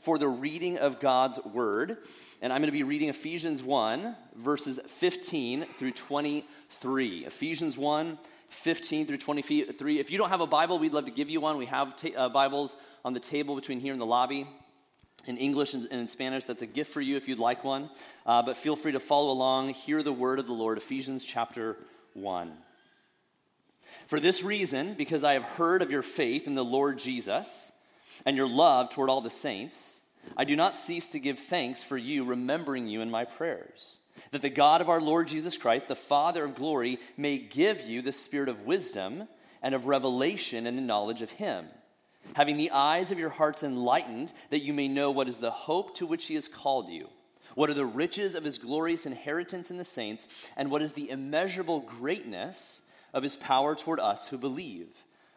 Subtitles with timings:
[0.00, 1.98] for the reading of God's Word.
[2.40, 7.26] And I'm going to be reading Ephesians 1, verses 15 through 23.
[7.26, 8.18] Ephesians 1,
[8.48, 9.98] 15 through 23.
[9.98, 11.58] If you don't have a Bible, we'd love to give you one.
[11.58, 14.46] We have ta- uh, Bibles on the table between here and the lobby
[15.26, 16.46] in English and in Spanish.
[16.46, 17.90] That's a gift for you if you'd like one.
[18.24, 21.76] Uh, but feel free to follow along, hear the word of the Lord, Ephesians chapter
[22.14, 22.52] 1.
[24.06, 27.70] For this reason, because I have heard of your faith in the Lord Jesus
[28.24, 30.00] and your love toward all the saints,
[30.36, 33.98] I do not cease to give thanks for you, remembering you in my prayers,
[34.32, 38.02] that the God of our Lord Jesus Christ, the Father of glory, may give you
[38.02, 39.26] the spirit of wisdom
[39.62, 41.66] and of revelation and the knowledge of him
[42.34, 45.96] having the eyes of your hearts enlightened, that you may know what is the hope
[45.96, 47.08] to which he has called you,
[47.54, 51.10] what are the riches of his glorious inheritance in the saints, and what is the
[51.10, 54.88] immeasurable greatness of his power toward us who believe,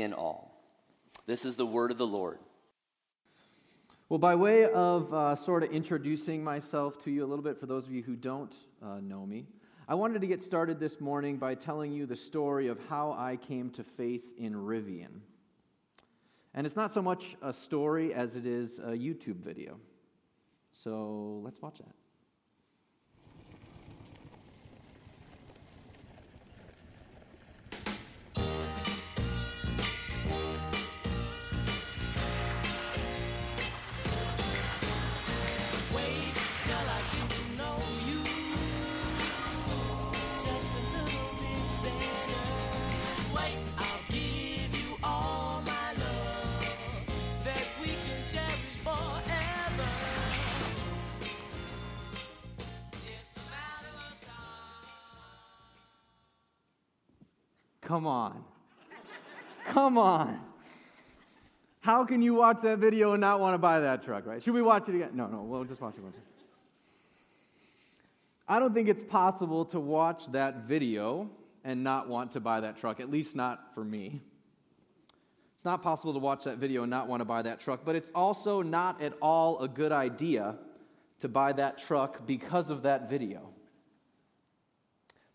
[0.00, 0.50] in all.
[1.26, 2.38] This is the word of the Lord.
[4.08, 7.66] Well, by way of uh, sort of introducing myself to you a little bit, for
[7.66, 9.46] those of you who don't uh, know me,
[9.88, 13.36] I wanted to get started this morning by telling you the story of how I
[13.36, 15.20] came to faith in Rivian.
[16.54, 19.76] And it's not so much a story as it is a YouTube video.
[20.72, 22.03] So let's watch that.
[57.94, 58.42] Come on.
[59.66, 60.40] Come on.
[61.78, 64.42] How can you watch that video and not want to buy that truck, right?
[64.42, 65.10] Should we watch it again?
[65.14, 66.16] No, no, we'll just watch it once.
[68.48, 71.30] I don't think it's possible to watch that video
[71.62, 74.20] and not want to buy that truck, at least not for me.
[75.54, 77.94] It's not possible to watch that video and not want to buy that truck, but
[77.94, 80.56] it's also not at all a good idea
[81.20, 83.50] to buy that truck because of that video.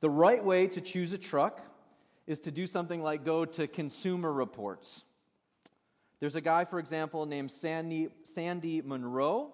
[0.01, 1.61] The right way to choose a truck
[2.29, 5.01] is to do something like go to Consumer Reports.
[6.19, 9.53] There's a guy, for example, named Sandy, Sandy Munro.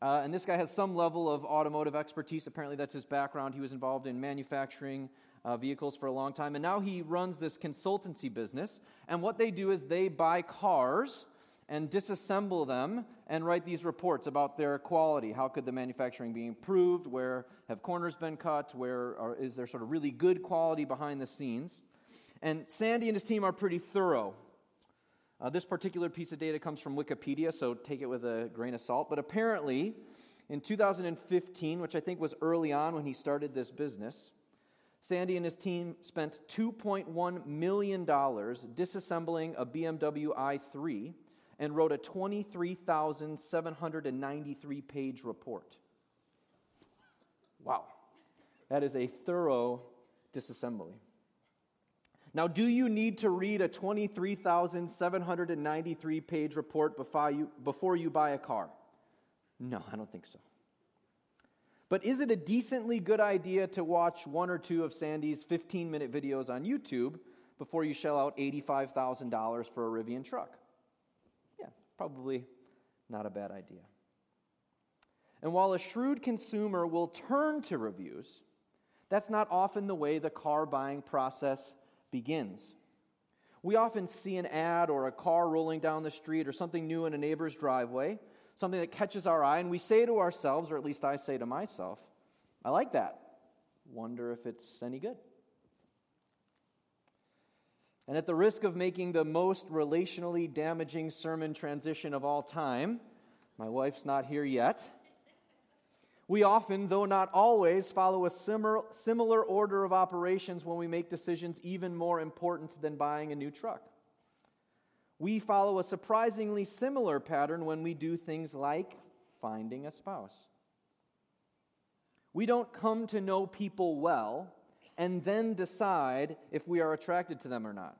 [0.00, 2.46] Uh, and this guy has some level of automotive expertise.
[2.46, 3.54] Apparently, that's his background.
[3.54, 5.08] He was involved in manufacturing
[5.44, 6.54] uh, vehicles for a long time.
[6.54, 8.78] And now he runs this consultancy business.
[9.08, 11.26] And what they do is they buy cars
[11.68, 15.32] and disassemble them and write these reports about their quality.
[15.32, 17.08] How could the manufacturing be improved?
[17.08, 18.72] Where have corners been cut?
[18.76, 21.80] Where are, is there sort of really good quality behind the scenes?
[22.42, 24.34] And Sandy and his team are pretty thorough.
[25.40, 28.74] Uh, this particular piece of data comes from Wikipedia, so take it with a grain
[28.74, 29.08] of salt.
[29.08, 29.94] But apparently,
[30.48, 34.32] in 2015, which I think was early on when he started this business,
[35.00, 41.12] Sandy and his team spent $2.1 million disassembling a BMW i3
[41.58, 45.76] and wrote a 23,793 page report.
[47.64, 47.84] Wow.
[48.68, 49.82] That is a thorough
[50.34, 50.94] disassembly.
[52.34, 58.30] Now, do you need to read a 23,793 page report before you, before you buy
[58.30, 58.70] a car?
[59.60, 60.38] No, I don't think so.
[61.90, 65.90] But is it a decently good idea to watch one or two of Sandy's 15
[65.90, 67.18] minute videos on YouTube
[67.58, 70.56] before you shell out $85,000 for a Rivian truck?
[71.60, 71.66] Yeah,
[71.98, 72.46] probably
[73.10, 73.82] not a bad idea.
[75.42, 78.40] And while a shrewd consumer will turn to reviews,
[79.10, 81.74] that's not often the way the car buying process
[82.12, 82.74] begins.
[83.64, 87.06] We often see an ad or a car rolling down the street or something new
[87.06, 88.18] in a neighbor's driveway,
[88.56, 91.38] something that catches our eye, and we say to ourselves, or at least I say
[91.38, 91.98] to myself,
[92.64, 93.18] I like that.
[93.92, 95.16] Wonder if it's any good.
[98.08, 103.00] And at the risk of making the most relationally damaging sermon transition of all time,
[103.58, 104.82] my wife's not here yet.
[106.32, 111.60] We often, though not always, follow a similar, order of operations when we make decisions
[111.62, 113.82] even more important than buying a new truck.
[115.18, 118.96] We follow a surprisingly similar pattern when we do things like
[119.42, 120.32] finding a spouse.
[122.32, 124.54] We don't come to know people well
[124.96, 127.98] and then decide if we are attracted to them or not.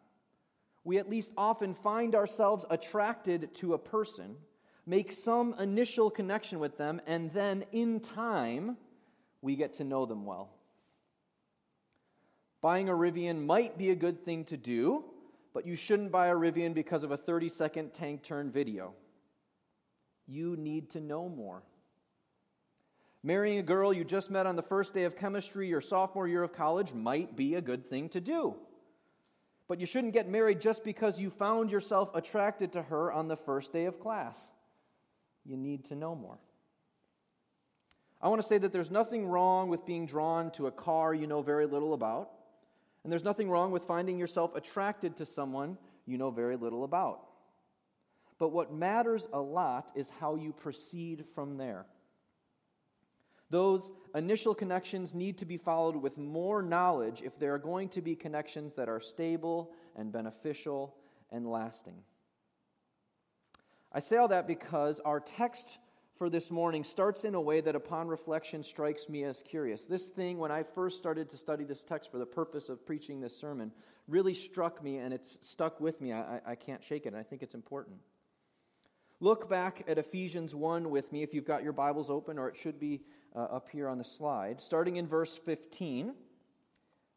[0.84, 4.36] We at least often find ourselves attracted to a person,
[4.86, 8.76] make some initial connection with them, and then in time,
[9.40, 10.50] we get to know them well.
[12.60, 15.04] Buying a Rivian might be a good thing to do,
[15.52, 18.94] but you shouldn't buy a Rivian because of a 30 second tank turn video.
[20.26, 21.62] You need to know more.
[23.24, 26.42] Marrying a girl you just met on the first day of chemistry your sophomore year
[26.42, 28.54] of college might be a good thing to do.
[29.68, 33.36] But you shouldn't get married just because you found yourself attracted to her on the
[33.36, 34.48] first day of class.
[35.44, 36.38] You need to know more.
[38.20, 41.26] I want to say that there's nothing wrong with being drawn to a car you
[41.26, 42.30] know very little about,
[43.02, 47.26] and there's nothing wrong with finding yourself attracted to someone you know very little about.
[48.38, 51.86] But what matters a lot is how you proceed from there.
[53.50, 58.00] Those initial connections need to be followed with more knowledge if they are going to
[58.00, 60.94] be connections that are stable and beneficial
[61.30, 62.02] and lasting.
[63.94, 65.78] I say all that because our text
[66.16, 69.82] for this morning starts in a way that, upon reflection, strikes me as curious.
[69.82, 73.20] This thing, when I first started to study this text for the purpose of preaching
[73.20, 73.70] this sermon,
[74.08, 76.12] really struck me and it's stuck with me.
[76.14, 77.96] I, I can't shake it, and I think it's important.
[79.20, 82.56] Look back at Ephesians 1 with me if you've got your Bibles open, or it
[82.56, 83.02] should be
[83.36, 84.60] uh, up here on the slide.
[84.62, 86.14] Starting in verse 15,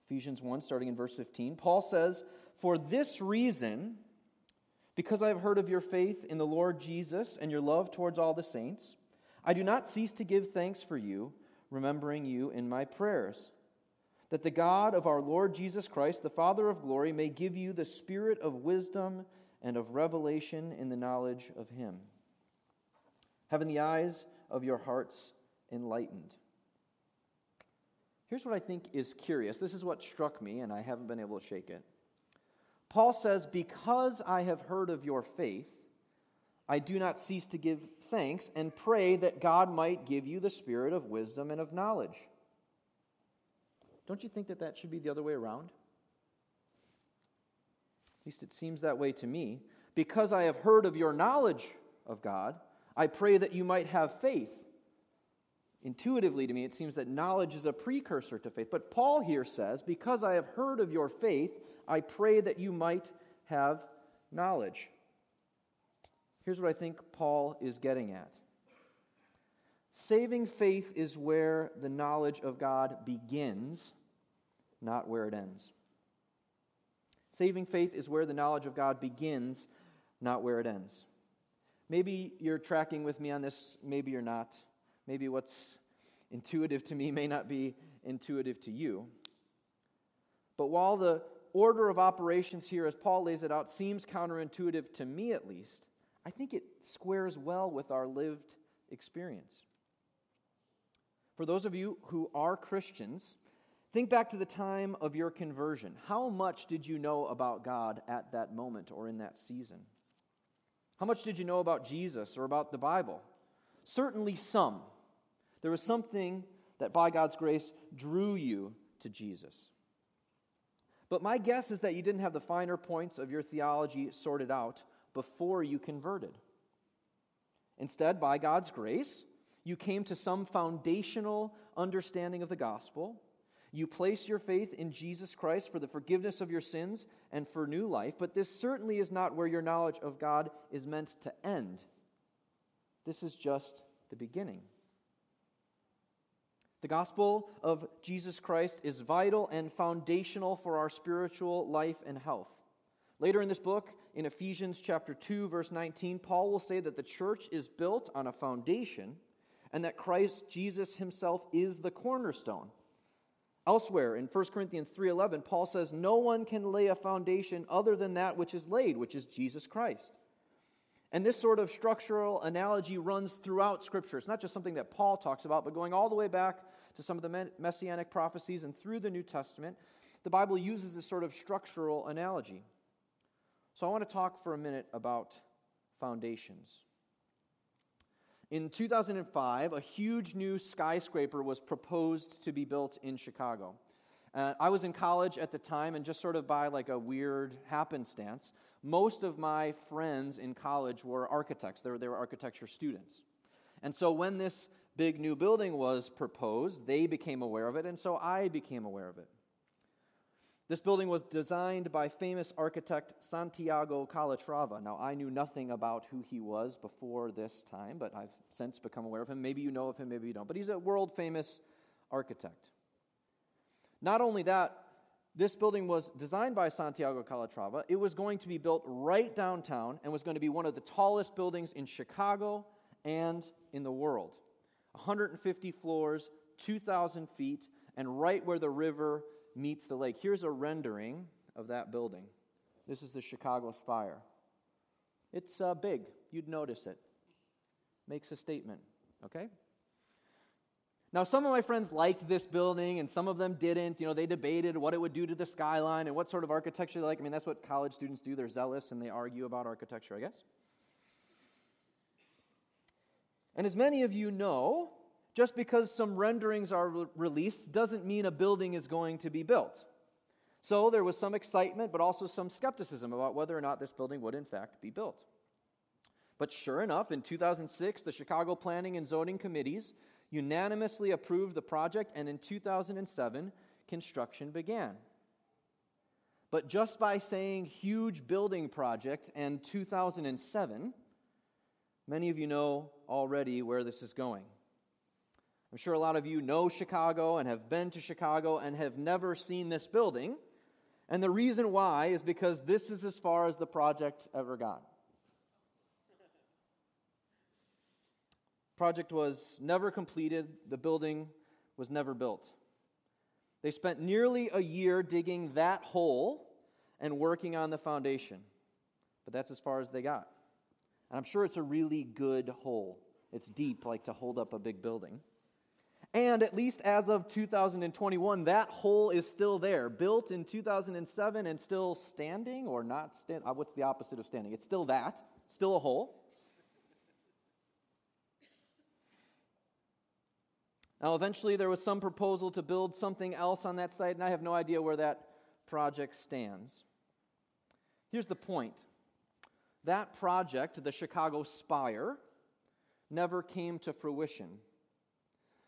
[0.10, 2.24] Ephesians 1, starting in verse 15, Paul says,
[2.60, 3.96] For this reason,
[4.96, 8.18] because I have heard of your faith in the Lord Jesus and your love towards
[8.18, 8.84] all the saints,
[9.44, 11.34] I do not cease to give thanks for you,
[11.70, 13.52] remembering you in my prayers.
[14.32, 17.74] That the God of our Lord Jesus Christ, the Father of glory, may give you
[17.74, 19.26] the spirit of wisdom
[19.62, 21.96] and of revelation in the knowledge of him.
[23.50, 25.34] Having the eyes of your hearts
[25.72, 26.34] enlightened.
[28.30, 29.60] Here's what I think is curious.
[29.60, 31.84] This is what struck me, and I haven't been able to shake it.
[32.90, 35.68] Paul says, Because I have heard of your faith,
[36.68, 37.80] I do not cease to give
[38.10, 42.18] thanks and pray that God might give you the spirit of wisdom and of knowledge.
[44.08, 45.70] Don't you think that that should be the other way around?
[48.22, 49.62] At least it seems that way to me.
[49.94, 51.68] Because I have heard of your knowledge
[52.06, 52.56] of God,
[52.98, 54.50] I pray that you might have faith
[55.86, 58.70] Intuitively to me, it seems that knowledge is a precursor to faith.
[58.72, 61.52] But Paul here says, Because I have heard of your faith,
[61.88, 63.10] I pray that you might
[63.46, 63.82] have
[64.32, 64.90] knowledge.
[66.46, 68.32] Here's what I think Paul is getting at
[69.96, 73.94] saving faith is where the knowledge of God begins,
[74.82, 75.64] not where it ends.
[77.38, 79.68] Saving faith is where the knowledge of God begins,
[80.22, 80.94] not where it ends.
[81.90, 84.56] Maybe you're tracking with me on this, maybe you're not.
[85.08, 85.78] Maybe what's
[86.32, 89.06] intuitive to me may not be intuitive to you.
[90.58, 91.22] But while the
[91.56, 95.86] order of operations here, as Paul lays it out, seems counterintuitive to me at least,
[96.26, 98.54] I think it squares well with our lived
[98.90, 99.54] experience.
[101.38, 103.38] For those of you who are Christians,
[103.94, 105.96] think back to the time of your conversion.
[106.08, 109.78] How much did you know about God at that moment or in that season?
[111.00, 113.22] How much did you know about Jesus or about the Bible?
[113.86, 114.82] Certainly some.
[115.62, 116.44] There was something
[116.80, 119.56] that by God's grace drew you to Jesus.
[121.16, 124.52] But my guess is that you didn't have the finer points of your theology sorted
[124.52, 126.34] out before you converted.
[127.78, 129.24] Instead, by God's grace,
[129.64, 133.16] you came to some foundational understanding of the gospel.
[133.72, 137.66] You place your faith in Jesus Christ for the forgiveness of your sins and for
[137.66, 141.32] new life, but this certainly is not where your knowledge of God is meant to
[141.46, 141.80] end.
[143.06, 144.64] This is just the beginning.
[146.82, 152.50] The gospel of Jesus Christ is vital and foundational for our spiritual life and health.
[153.20, 157.04] Later in this book, in Ephesians chapter 2 verse 19, Paul will say that the
[157.04, 159.16] church is built on a foundation
[159.74, 162.70] and that Christ Jesus himself is the cornerstone.
[163.68, 168.14] Elsewhere in 1 Corinthians 3:11, Paul says no one can lay a foundation other than
[168.14, 170.14] that which is laid, which is Jesus Christ.
[171.12, 174.18] And this sort of structural analogy runs throughout Scripture.
[174.18, 176.58] It's not just something that Paul talks about, but going all the way back
[176.96, 179.78] to some of the messianic prophecies and through the New Testament,
[180.24, 182.64] the Bible uses this sort of structural analogy.
[183.76, 185.34] So I want to talk for a minute about
[186.00, 186.70] foundations.
[188.52, 193.76] In 2005, a huge new skyscraper was proposed to be built in Chicago.
[194.36, 197.00] Uh, I was in college at the time, and just sort of by like a
[197.00, 198.52] weird happenstance,
[198.84, 201.82] most of my friends in college were architects.
[201.82, 203.22] They were, they were architecture students.
[203.82, 207.98] And so when this big new building was proposed, they became aware of it, and
[207.98, 209.28] so I became aware of it.
[210.68, 214.82] This building was designed by famous architect Santiago Calatrava.
[214.82, 219.06] Now, I knew nothing about who he was before this time, but I've since become
[219.06, 219.42] aware of him.
[219.42, 220.48] Maybe you know of him, maybe you don't.
[220.48, 221.62] But he's a world famous
[222.12, 222.66] architect.
[224.06, 224.84] Not only that,
[225.36, 227.82] this building was designed by Santiago Calatrava.
[227.88, 230.76] It was going to be built right downtown and was going to be one of
[230.76, 232.68] the tallest buildings in Chicago
[233.04, 234.30] and in the world.
[234.92, 236.30] 150 floors,
[236.64, 237.66] 2,000 feet,
[237.98, 239.24] and right where the river
[239.56, 240.18] meets the lake.
[240.22, 242.26] Here's a rendering of that building.
[242.88, 244.20] This is the Chicago Spire.
[245.34, 246.02] It's uh, big.
[246.32, 247.00] You'd notice it.
[248.08, 248.82] Makes a statement,
[249.26, 249.50] okay?
[251.16, 254.02] Now, some of my friends liked this building and some of them didn't.
[254.02, 256.52] You know, they debated what it would do to the skyline and what sort of
[256.52, 257.22] architecture they like.
[257.22, 258.36] I mean, that's what college students do.
[258.36, 260.34] They're zealous and they argue about architecture, I guess.
[263.56, 264.92] And as many of you know,
[265.36, 269.42] just because some renderings are re- released doesn't mean a building is going to be
[269.42, 269.86] built.
[270.60, 274.20] So there was some excitement, but also some skepticism about whether or not this building
[274.20, 275.16] would, in fact, be built.
[276.40, 279.94] But sure enough, in 2006, the Chicago Planning and Zoning Committees
[280.36, 283.52] unanimously approved the project, and in 2007,
[283.88, 284.92] construction began.
[286.52, 290.94] But just by saying huge building project and 2007,
[292.08, 294.44] many of you know already where this is going.
[295.72, 298.98] I'm sure a lot of you know Chicago and have been to Chicago and have
[298.98, 300.36] never seen this building.
[301.10, 304.82] And the reason why is because this is as far as the project ever got.
[308.78, 311.28] Project was never completed, the building
[311.78, 312.50] was never built.
[313.64, 316.48] They spent nearly a year digging that hole
[317.00, 318.40] and working on the foundation.
[319.26, 320.28] But that's as far as they got.
[321.10, 323.00] And I'm sure it's a really good hole.
[323.32, 325.20] It's deep, like to hold up a big building.
[326.14, 331.60] And at least as of 2021, that hole is still there, built in 2007 and
[331.60, 333.48] still standing or not standing.
[333.48, 334.54] Uh, what's the opposite of standing?
[334.54, 335.16] It's still that,
[335.48, 336.22] still a hole.
[341.06, 344.32] Now, eventually, there was some proposal to build something else on that site, and I
[344.32, 345.20] have no idea where that
[345.68, 346.74] project stands.
[348.12, 348.74] Here's the point
[349.84, 352.18] that project, the Chicago Spire,
[353.12, 354.50] never came to fruition.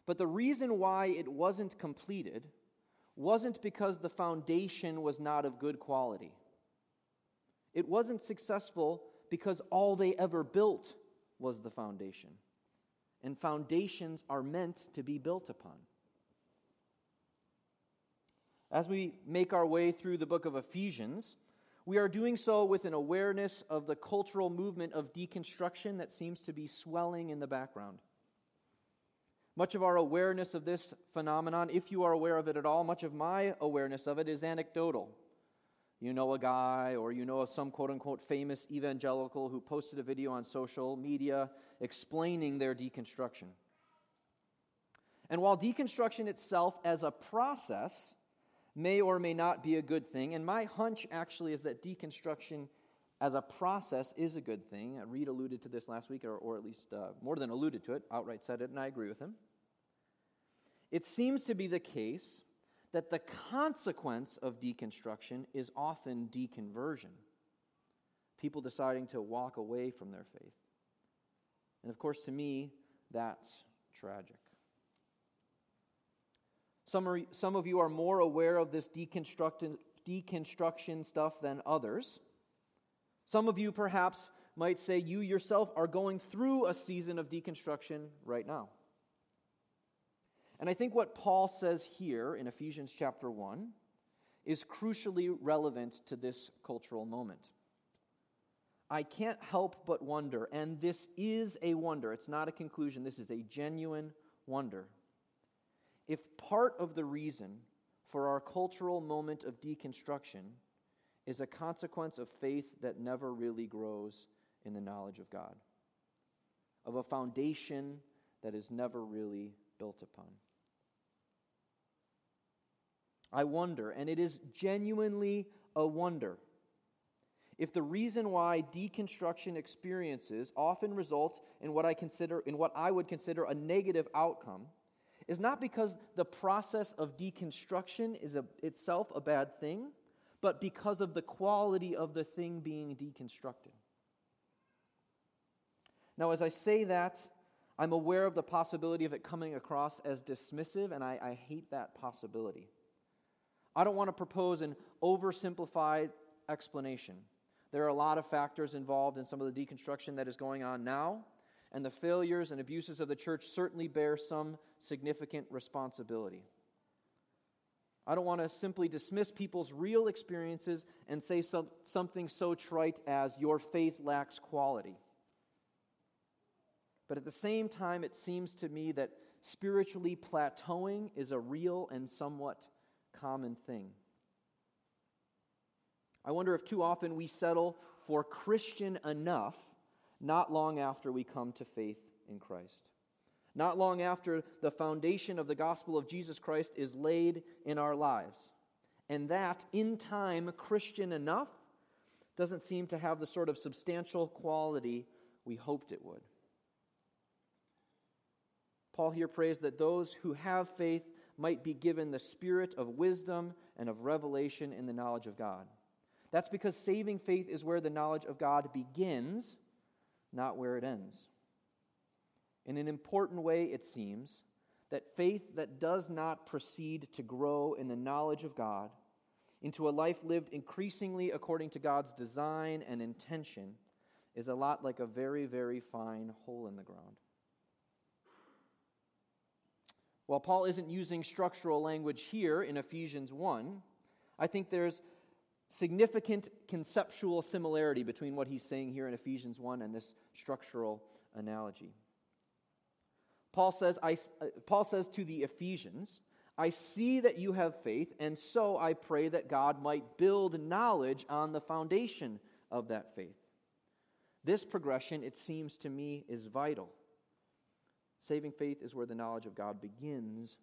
[0.08, 2.42] But the reason why it wasn't completed
[3.16, 6.34] wasn't because the foundation was not of good quality.
[7.76, 10.96] It wasn't successful because all they ever built
[11.38, 12.32] was the foundation.
[13.24, 15.74] And foundations are meant to be built upon.
[18.72, 21.38] As we make our way through the book of Ephesians,
[21.86, 26.42] we are doing so with an awareness of the cultural movement of deconstruction that seems
[26.42, 28.00] to be swelling in the background.
[29.56, 32.84] Much of our awareness of this phenomenon, if you are aware of it at all,
[32.84, 35.10] much of my awareness of it is anecdotal.
[36.00, 39.98] You know a guy, or you know of some quote unquote famous evangelical who posted
[39.98, 41.50] a video on social media
[41.82, 43.48] explaining their deconstruction.
[45.30, 48.14] And while deconstruction itself as a process
[48.76, 52.68] may or may not be a good thing, and my hunch actually is that deconstruction
[53.20, 55.02] as a process is a good thing.
[55.08, 57.94] Reed alluded to this last week, or, or at least uh, more than alluded to
[57.94, 59.34] it, outright said it, and I agree with him.
[60.92, 62.26] It seems to be the case
[62.98, 67.14] that the consequence of deconstruction is often deconversion,
[68.42, 70.56] people deciding to walk away from their faith.
[71.84, 72.72] And of course, to me,
[73.14, 73.48] that's
[74.00, 74.40] tragic.
[76.88, 79.78] Some, are, some of you are more aware of this deconstruction,
[80.10, 82.18] deconstruction stuff than others.
[83.28, 88.08] Some of you perhaps might say you yourself are going through a season of deconstruction
[88.26, 88.70] right now.
[90.60, 93.70] And I think what Paul says here in Ephesians chapter 1
[94.46, 97.52] is crucially relevant to this cultural moment.
[98.90, 103.20] I can't help but wonder, and this is a wonder, it's not a conclusion, this
[103.20, 104.12] is a genuine
[104.46, 104.88] wonder.
[106.08, 107.58] If part of the reason
[108.10, 110.54] for our cultural moment of deconstruction
[111.26, 114.26] is a consequence of faith that never really grows
[114.66, 115.56] in the knowledge of God,
[116.86, 117.98] of a foundation
[118.42, 120.28] that is never really built upon.
[123.32, 126.38] I wonder, and it is genuinely a wonder,
[127.58, 132.92] if the reason why deconstruction experiences often result in what I consider in what I
[132.92, 134.68] would consider a negative outcome
[135.28, 139.88] is not because the process of deconstruction is a, itself a bad thing,
[140.42, 143.74] but because of the quality of the thing being deconstructed.
[146.18, 147.18] Now, as I say that,
[147.80, 151.70] I'm aware of the possibility of it coming across as dismissive, and I, I hate
[151.72, 152.70] that possibility.
[153.78, 156.10] I don't want to propose an oversimplified
[156.50, 157.14] explanation.
[157.72, 160.64] There are a lot of factors involved in some of the deconstruction that is going
[160.64, 161.20] on now,
[161.72, 166.42] and the failures and abuses of the church certainly bear some significant responsibility.
[168.08, 173.00] I don't want to simply dismiss people's real experiences and say some, something so trite
[173.06, 174.98] as, your faith lacks quality.
[177.08, 179.12] But at the same time, it seems to me that
[179.44, 182.64] spiritually plateauing is a real and somewhat
[183.22, 183.90] common thing.
[186.26, 189.56] I wonder if too often we settle for Christian enough
[190.20, 192.90] not long after we come to faith in Christ.
[193.56, 197.96] Not long after the foundation of the gospel of Jesus Christ is laid in our
[197.96, 198.40] lives.
[199.10, 201.48] And that, in time, Christian enough
[202.38, 205.06] doesn't seem to have the sort of substantial quality
[205.46, 206.22] we hoped it would.
[208.94, 211.04] Paul here prays that those who have faith
[211.38, 215.66] might be given the spirit of wisdom and of revelation in the knowledge of God.
[216.32, 219.56] That's because saving faith is where the knowledge of God begins,
[220.34, 221.16] not where it ends.
[222.66, 224.32] In an important way, it seems
[224.92, 228.90] that faith that does not proceed to grow in the knowledge of God
[229.62, 233.74] into a life lived increasingly according to God's design and intention
[234.36, 237.16] is a lot like a very, very fine hole in the ground.
[240.28, 243.82] While Paul isn't using structural language here in Ephesians 1,
[244.38, 245.02] I think there's
[245.70, 251.02] significant conceptual similarity between what he's saying here in Ephesians 1 and this structural
[251.36, 251.94] analogy.
[253.54, 256.20] Paul says, I, uh, Paul says to the Ephesians,
[256.58, 261.26] I see that you have faith, and so I pray that God might build knowledge
[261.30, 263.36] on the foundation of that faith.
[264.44, 266.90] This progression, it seems to me, is vital.
[268.22, 270.58] Saving faith is where the knowledge of God begins,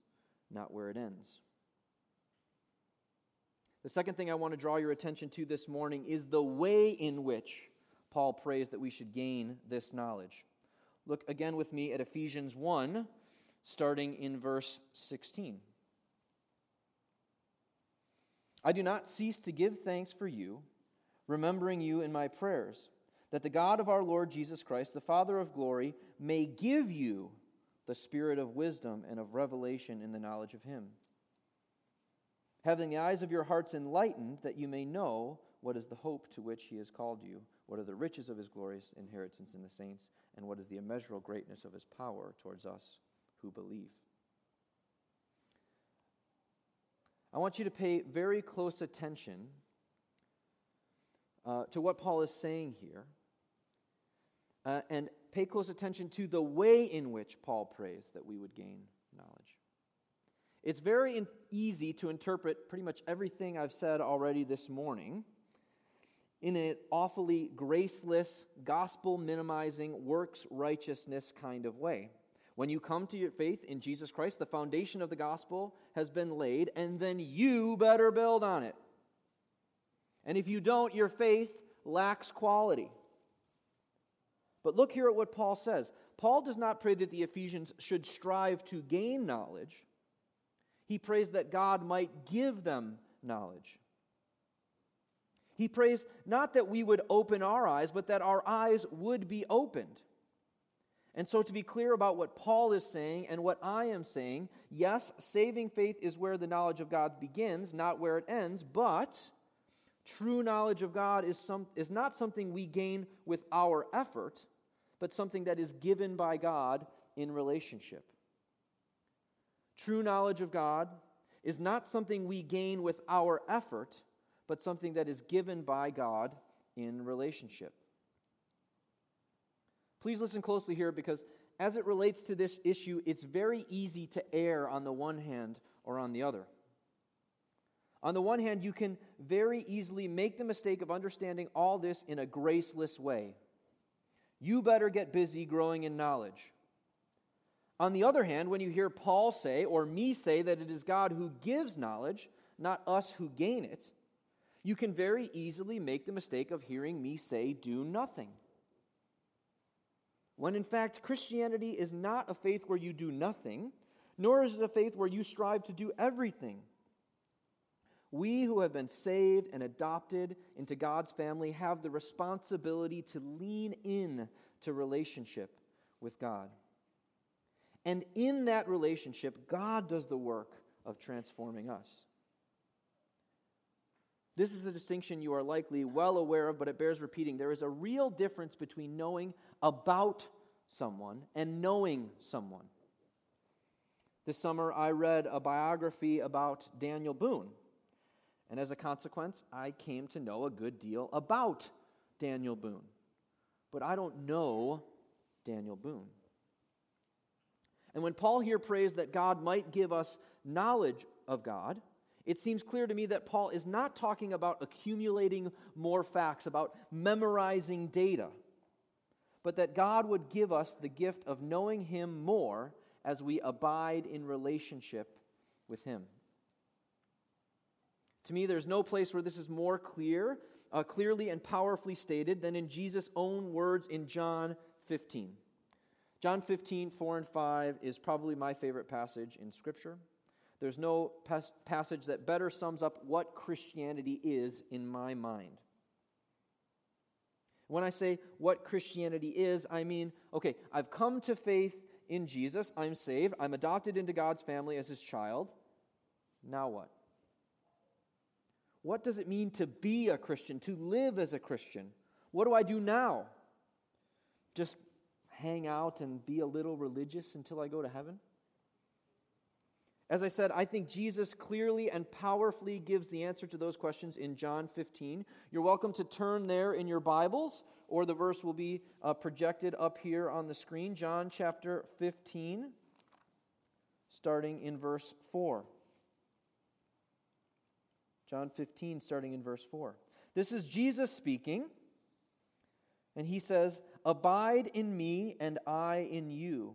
[0.51, 1.41] not where it ends.
[3.83, 6.91] The second thing I want to draw your attention to this morning is the way
[6.91, 7.69] in which
[8.11, 10.45] Paul prays that we should gain this knowledge.
[11.07, 13.07] Look again with me at Ephesians 1,
[13.65, 15.59] starting in verse 16.
[18.65, 20.63] I do not cease to give thanks for you,
[21.27, 22.89] remembering you in my prayers,
[23.31, 27.31] that the God of our Lord Jesus Christ, the Father of glory, may give you
[27.87, 30.85] the spirit of wisdom and of revelation in the knowledge of Him.
[32.65, 36.27] Having the eyes of your hearts enlightened, that you may know what is the hope
[36.35, 39.63] to which He has called you, what are the riches of His glorious inheritance in
[39.63, 42.83] the saints, and what is the immeasurable greatness of His power towards us
[43.43, 43.91] who believe.
[47.33, 49.49] I want you to pay very close attention
[51.45, 53.05] uh, to what Paul is saying here.
[54.67, 58.55] Uh, and pay close attention to the way in which Paul prays that we would
[58.55, 58.81] gain
[59.17, 59.59] knowledge.
[60.63, 65.25] It's very in- easy to interpret pretty much everything I've said already this morning
[66.41, 72.11] in an awfully graceless, gospel minimizing, works righteousness kind of way.
[72.57, 76.11] When you come to your faith in Jesus Christ, the foundation of the gospel has
[76.11, 78.75] been laid, and then you better build on it.
[80.27, 81.51] And if you don't, your faith
[81.85, 82.91] lacks quality.
[84.65, 85.93] But look here at what Paul says.
[86.17, 89.77] Paul does not pray that the Ephesians should strive to gain knowledge,
[90.87, 93.79] he prays that God might give them knowledge.
[95.57, 99.45] He prays not that we would open our eyes, but that our eyes would be
[99.49, 100.03] opened.
[101.15, 104.49] And so, to be clear about what Paul is saying and what I am saying,
[104.69, 109.21] yes, saving faith is where the knowledge of God begins, not where it ends, but
[110.05, 114.41] true knowledge of God is, some, is not something we gain with our effort,
[115.01, 116.87] but something that is given by God
[117.17, 118.05] in relationship.
[119.77, 120.89] True knowledge of God
[121.43, 123.97] is not something we gain with our effort,
[124.49, 126.33] but something that is given by God
[126.77, 127.73] in relationship.
[130.01, 131.23] Please listen closely here because
[131.61, 135.57] as it relates to this issue, it's very easy to err on the one hand
[135.85, 136.45] or on the other.
[138.05, 142.05] On the one hand, you can very easily make the mistake of understanding all this
[142.07, 143.35] in a graceless way.
[144.41, 146.53] You better get busy growing in knowledge.
[147.81, 150.85] On the other hand, when you hear Paul say, or me say, that it is
[150.85, 153.87] God who gives knowledge, not us who gain it,
[154.63, 158.29] you can very easily make the mistake of hearing me say, do nothing.
[160.37, 163.73] When in fact, Christianity is not a faith where you do nothing,
[164.19, 166.59] nor is it a faith where you strive to do everything.
[168.15, 173.75] We who have been saved and adopted into God's family have the responsibility to lean
[173.83, 174.29] in
[174.63, 175.51] to relationship
[176.01, 176.49] with God.
[177.85, 180.53] And in that relationship, God does the work
[180.87, 181.89] of transforming us.
[184.37, 187.37] This is a distinction you are likely well aware of, but it bears repeating.
[187.37, 190.23] There is a real difference between knowing about
[190.69, 192.67] someone and knowing someone.
[194.25, 197.49] This summer, I read a biography about Daniel Boone.
[198.51, 201.69] And as a consequence, I came to know a good deal about
[202.21, 202.85] Daniel Boone.
[203.73, 204.83] But I don't know
[205.45, 206.07] Daniel Boone.
[207.95, 211.81] And when Paul here prays that God might give us knowledge of God,
[212.27, 216.75] it seems clear to me that Paul is not talking about accumulating more facts, about
[216.91, 218.29] memorizing data,
[219.43, 222.73] but that God would give us the gift of knowing Him more
[223.05, 225.19] as we abide in relationship
[225.69, 226.03] with Him.
[228.27, 230.39] To me, there's no place where this is more clear,
[230.73, 234.57] uh, clearly and powerfully stated than in Jesus' own words in John
[234.89, 235.33] 15.
[236.21, 239.99] John 15, 4 and 5 is probably my favorite passage in Scripture.
[240.61, 245.61] There's no pas- passage that better sums up what Christianity is in my mind.
[247.69, 251.75] When I say what Christianity is, I mean, okay, I've come to faith
[252.09, 255.51] in Jesus, I'm saved, I'm adopted into God's family as his child.
[256.43, 256.89] Now what?
[258.85, 261.87] What does it mean to be a Christian, to live as a Christian?
[262.33, 263.25] What do I do now?
[264.55, 264.77] Just
[265.31, 268.19] hang out and be a little religious until I go to heaven?
[270.11, 274.19] As I said, I think Jesus clearly and powerfully gives the answer to those questions
[274.19, 275.25] in John 15.
[275.51, 279.75] You're welcome to turn there in your Bibles, or the verse will be uh, projected
[279.81, 280.95] up here on the screen.
[280.95, 282.69] John chapter 15,
[284.11, 285.65] starting in verse 4.
[288.35, 289.95] John 15, starting in verse 4.
[290.35, 291.67] This is Jesus speaking,
[293.15, 296.75] and he says, Abide in me, and I in you.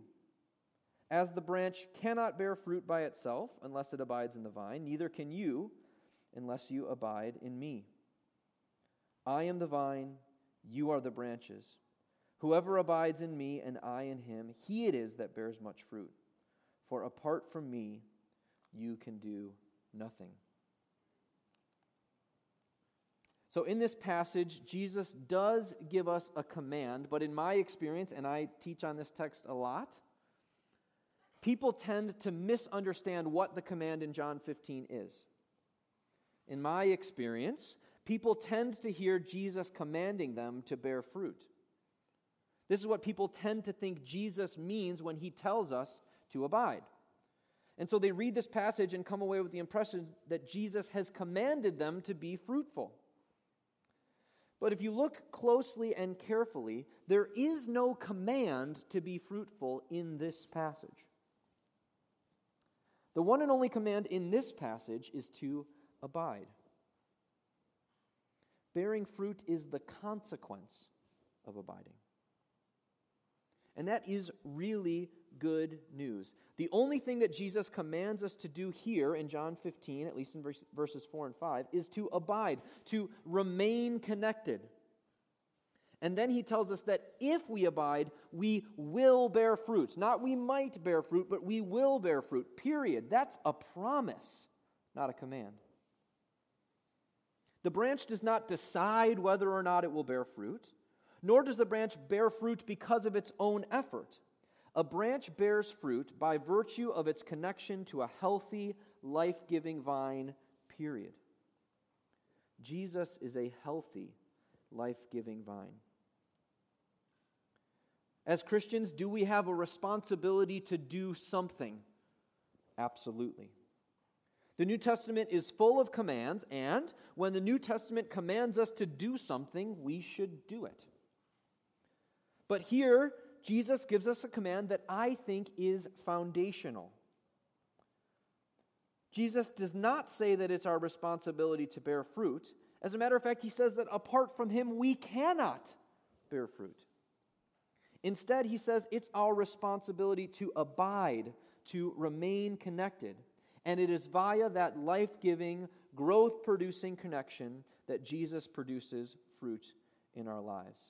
[1.10, 5.10] As the branch cannot bear fruit by itself unless it abides in the vine, neither
[5.10, 5.70] can you
[6.34, 7.84] unless you abide in me.
[9.26, 10.14] I am the vine,
[10.66, 11.76] you are the branches.
[12.38, 16.10] Whoever abides in me and I in him, he it is that bears much fruit.
[16.88, 18.00] For apart from me,
[18.72, 19.50] you can do
[19.92, 20.30] nothing.
[23.50, 28.24] So, in this passage, Jesus does give us a command, but in my experience, and
[28.24, 29.92] I teach on this text a lot,
[31.42, 35.12] people tend to misunderstand what the command in John 15 is.
[36.46, 41.42] In my experience, people tend to hear Jesus commanding them to bear fruit.
[42.68, 45.98] This is what people tend to think Jesus means when he tells us
[46.32, 46.82] to abide.
[47.78, 51.10] And so they read this passage and come away with the impression that Jesus has
[51.10, 52.92] commanded them to be fruitful.
[54.60, 60.18] But if you look closely and carefully, there is no command to be fruitful in
[60.18, 61.06] this passage.
[63.14, 65.66] The one and only command in this passage is to
[66.02, 66.46] abide.
[68.74, 70.86] Bearing fruit is the consequence
[71.46, 71.94] of abiding.
[73.76, 76.34] And that is really good news.
[76.56, 80.34] The only thing that Jesus commands us to do here in John 15, at least
[80.34, 84.60] in verses 4 and 5, is to abide, to remain connected.
[86.02, 89.96] And then he tells us that if we abide, we will bear fruit.
[89.96, 92.56] Not we might bear fruit, but we will bear fruit.
[92.56, 93.10] Period.
[93.10, 94.48] That's a promise,
[94.94, 95.54] not a command.
[97.62, 100.64] The branch does not decide whether or not it will bear fruit,
[101.22, 104.18] nor does the branch bear fruit because of its own effort.
[104.74, 110.34] A branch bears fruit by virtue of its connection to a healthy, life giving vine,
[110.78, 111.12] period.
[112.62, 114.14] Jesus is a healthy,
[114.70, 115.74] life giving vine.
[118.26, 121.78] As Christians, do we have a responsibility to do something?
[122.78, 123.50] Absolutely.
[124.56, 128.86] The New Testament is full of commands, and when the New Testament commands us to
[128.86, 130.84] do something, we should do it.
[132.46, 136.92] But here, Jesus gives us a command that I think is foundational.
[139.12, 142.46] Jesus does not say that it's our responsibility to bear fruit.
[142.82, 145.68] As a matter of fact, he says that apart from him, we cannot
[146.30, 146.78] bear fruit.
[148.02, 151.32] Instead, he says it's our responsibility to abide,
[151.70, 153.16] to remain connected.
[153.64, 159.66] And it is via that life giving, growth producing connection that Jesus produces fruit
[160.14, 160.80] in our lives.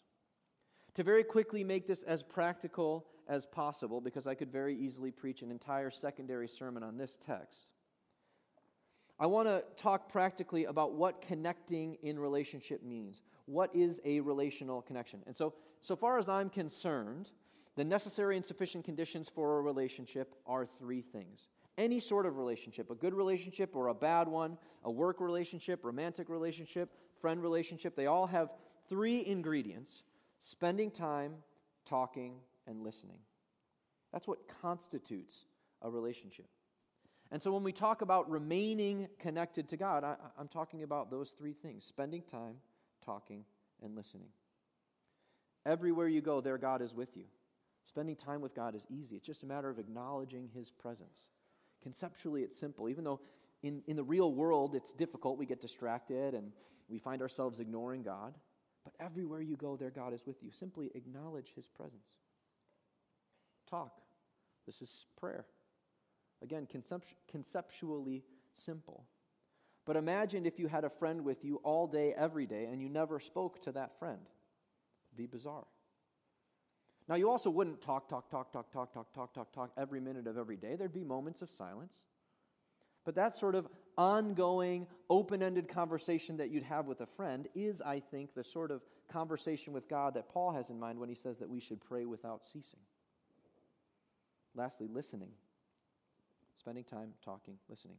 [0.94, 5.42] To very quickly make this as practical as possible because I could very easily preach
[5.42, 7.72] an entire secondary sermon on this text.
[9.20, 13.22] I want to talk practically about what connecting in relationship means.
[13.44, 15.20] What is a relational connection?
[15.26, 17.29] And so, so far as I'm concerned,
[17.76, 21.48] the necessary and sufficient conditions for a relationship are three things.
[21.79, 26.29] Any sort of relationship, a good relationship or a bad one, a work relationship, romantic
[26.29, 28.50] relationship, friend relationship, they all have
[28.88, 30.03] three ingredients
[30.40, 31.35] spending time,
[31.87, 32.35] talking,
[32.66, 33.18] and listening.
[34.12, 35.35] That's what constitutes
[35.83, 36.46] a relationship.
[37.31, 41.33] And so when we talk about remaining connected to God, I, am talking about those
[41.38, 42.57] three things spending time,
[43.05, 43.44] talking,
[43.83, 44.29] and listening.
[45.64, 47.24] Everywhere you go, there God is with you.
[47.87, 51.26] Spending time with God is easy, it's just a matter of acknowledging His presence.
[51.83, 53.20] Conceptually, it's simple, even though
[53.62, 55.38] in, in the real world it's difficult.
[55.38, 56.53] We get distracted and
[56.88, 58.35] we find ourselves ignoring God.
[58.90, 60.50] But everywhere you go, there God is with you.
[60.50, 62.16] Simply acknowledge His presence.
[63.68, 63.92] Talk.
[64.66, 65.46] This is prayer.
[66.42, 66.66] Again,
[67.29, 68.24] conceptually
[68.55, 69.05] simple.
[69.85, 72.88] But imagine if you had a friend with you all day, every day, and you
[72.88, 74.20] never spoke to that friend.
[75.11, 75.66] It'd be bizarre.
[77.09, 80.26] Now, you also wouldn't talk, talk, talk, talk, talk, talk, talk, talk, talk every minute
[80.26, 80.76] of every day.
[80.76, 81.94] There'd be moments of silence.
[83.04, 87.80] But that sort of ongoing, open ended conversation that you'd have with a friend is,
[87.80, 91.14] I think, the sort of conversation with God that Paul has in mind when he
[91.14, 92.80] says that we should pray without ceasing.
[94.54, 95.30] Lastly, listening.
[96.58, 97.96] Spending time talking, listening.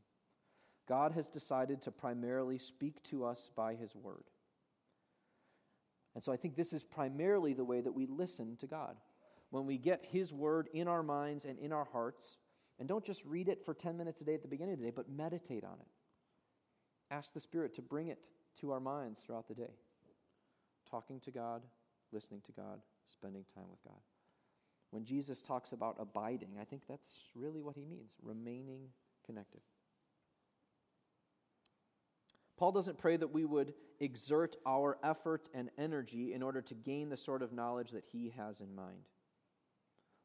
[0.87, 4.23] God has decided to primarily speak to us by his word.
[6.15, 8.97] And so I think this is primarily the way that we listen to God.
[9.49, 12.37] When we get his word in our minds and in our hearts,
[12.81, 14.85] and don't just read it for 10 minutes a day at the beginning of the
[14.85, 15.87] day, but meditate on it.
[17.13, 18.17] Ask the Spirit to bring it
[18.59, 19.69] to our minds throughout the day.
[20.89, 21.61] Talking to God,
[22.11, 22.79] listening to God,
[23.13, 23.99] spending time with God.
[24.89, 28.87] When Jesus talks about abiding, I think that's really what he means remaining
[29.27, 29.61] connected.
[32.57, 37.09] Paul doesn't pray that we would exert our effort and energy in order to gain
[37.09, 39.05] the sort of knowledge that he has in mind.